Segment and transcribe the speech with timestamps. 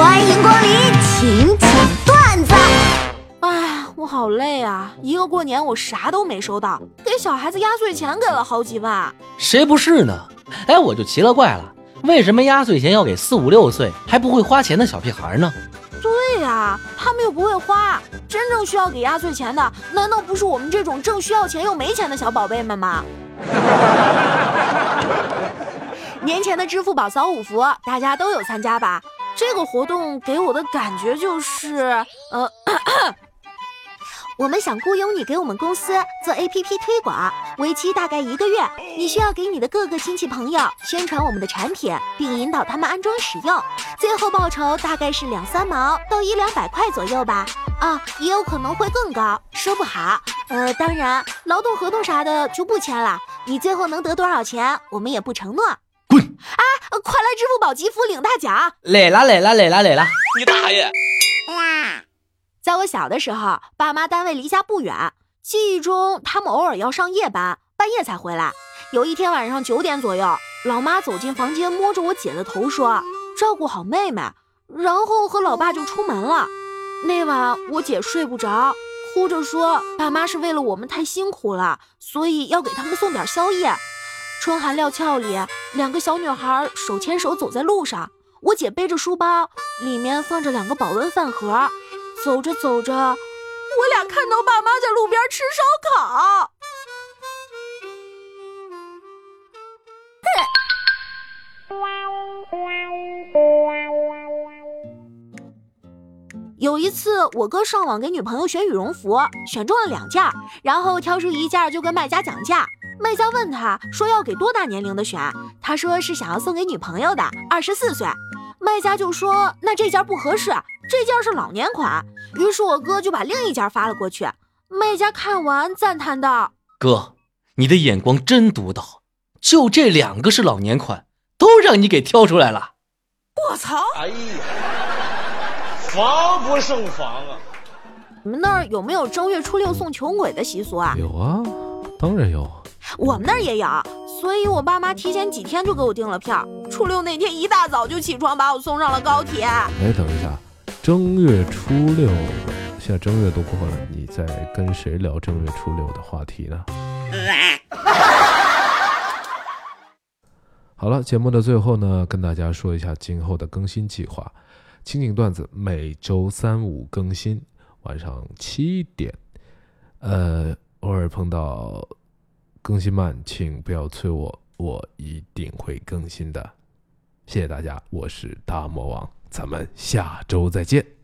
[0.00, 0.70] 欢迎光临
[1.02, 1.68] 请讲
[2.06, 2.54] 段子。
[3.40, 4.92] 哎，我好累啊！
[5.02, 9.14] 一个过年我啥都没收到，给小孩子压岁钱给了好几万。
[9.36, 10.18] 谁不是呢？
[10.66, 11.74] 哎，我就奇了怪了，
[12.04, 15.52] 为什么压岁钱要给四五六岁还不会花钱的小屁孩呢？
[16.00, 23.04] 对呀，他们又不会花，真正需要给压岁钱的，难道不是我们这种正需要钱又没钱的小宝贝们吗？
[26.22, 29.02] 年前的支付宝扫五福，大家都有参加吧？
[29.36, 31.76] 这个活动给我的感觉就是，
[32.30, 32.50] 呃，
[34.36, 35.92] 我们想雇佣你给我们公司
[36.24, 38.58] 做 APP 推广，为期大概一个月。
[38.96, 43.62] 你需要给你的各个亲戚朋友宣传我们的产品，并引导他们安装使用。
[43.98, 47.46] 最后报酬大概是两三毛到一两百块左右吧。
[47.80, 50.20] 啊，也有可能会更高，说不好。
[50.48, 53.18] 呃，当然，劳动合同啥的就不签了。
[53.46, 55.64] 你最后能得多少钱，我们也不承诺。
[56.20, 56.36] 滚！
[56.56, 56.62] 啊，
[57.02, 58.74] 快来支付宝集福领大奖！
[58.82, 60.06] 来啦来啦来啦来啦！
[60.38, 60.90] 你大爷！
[62.62, 68.52] 在我小的时候，爸妈单位离家不远，记忆中他们偶尔要上夜班，半夜才回来。
[68.92, 73.02] 有一天晚上九点左右，老妈走进房间，摸着我姐的头说
[73.38, 74.22] ：“照顾好妹妹。”
[74.68, 76.46] 然后和老爸就出门了。
[77.06, 78.74] 那晚我姐睡不着，
[79.14, 83.74] 哭着说：“爸妈是为了我们太辛苦了，所以要给他们送点宵夜。”
[84.40, 85.38] 春寒料峭里，
[85.74, 88.10] 两个小女孩手牵手走在路上。
[88.40, 89.50] 我姐背着书包，
[89.82, 91.68] 里面放着两个保温饭盒。
[92.24, 96.52] 走着走着，我俩看到爸妈在路边吃烧烤。
[106.58, 110.22] 有一次，我哥上网给女朋友选羽绒服，选中了两件，
[110.62, 112.66] 然后挑出一件就跟卖家讲价。
[113.00, 115.20] 卖家问他说要给多大年龄的选，
[115.60, 118.06] 他说是想要送给女朋友的，二十四岁。
[118.60, 120.50] 卖家就说那这件不合适，
[120.88, 122.04] 这件是老年款。
[122.34, 124.28] 于是我哥就把另一件发了过去。
[124.68, 127.14] 卖家看完赞叹道：“哥，
[127.56, 129.00] 你的眼光真独到，
[129.40, 131.06] 就这两个是老年款，
[131.38, 132.72] 都让你给挑出来了。”
[133.50, 133.78] 我操！
[133.96, 134.14] 哎呀，
[135.88, 137.38] 防不胜防啊！
[138.22, 140.94] 你们那儿有没有正月初六送穷鬼的习俗啊？
[140.98, 141.42] 有啊，
[141.98, 142.59] 当然有。
[142.98, 143.66] 我们那儿也有，
[144.20, 149.44] 所以我爸妈提前几天就给我订了票，初六那天一大早就起床把我送上了高铁。
[149.44, 150.36] 哎，等一下，
[150.82, 152.08] 正月初六，
[152.78, 154.24] 现在正月都过了，你在
[154.54, 156.64] 跟谁聊正月初六的话题呢？
[160.74, 164.32] 好了，节目的最后呢，跟大家说一下今后的更新计划：
[164.82, 167.40] 情景段子每周三五更新，
[167.82, 169.14] 晚上七点。
[170.00, 171.86] 呃，偶尔碰到。
[172.62, 176.50] 更新慢，请不要催我，我一定会更新的。
[177.26, 180.99] 谢谢大家，我是大魔王，咱们下周再见。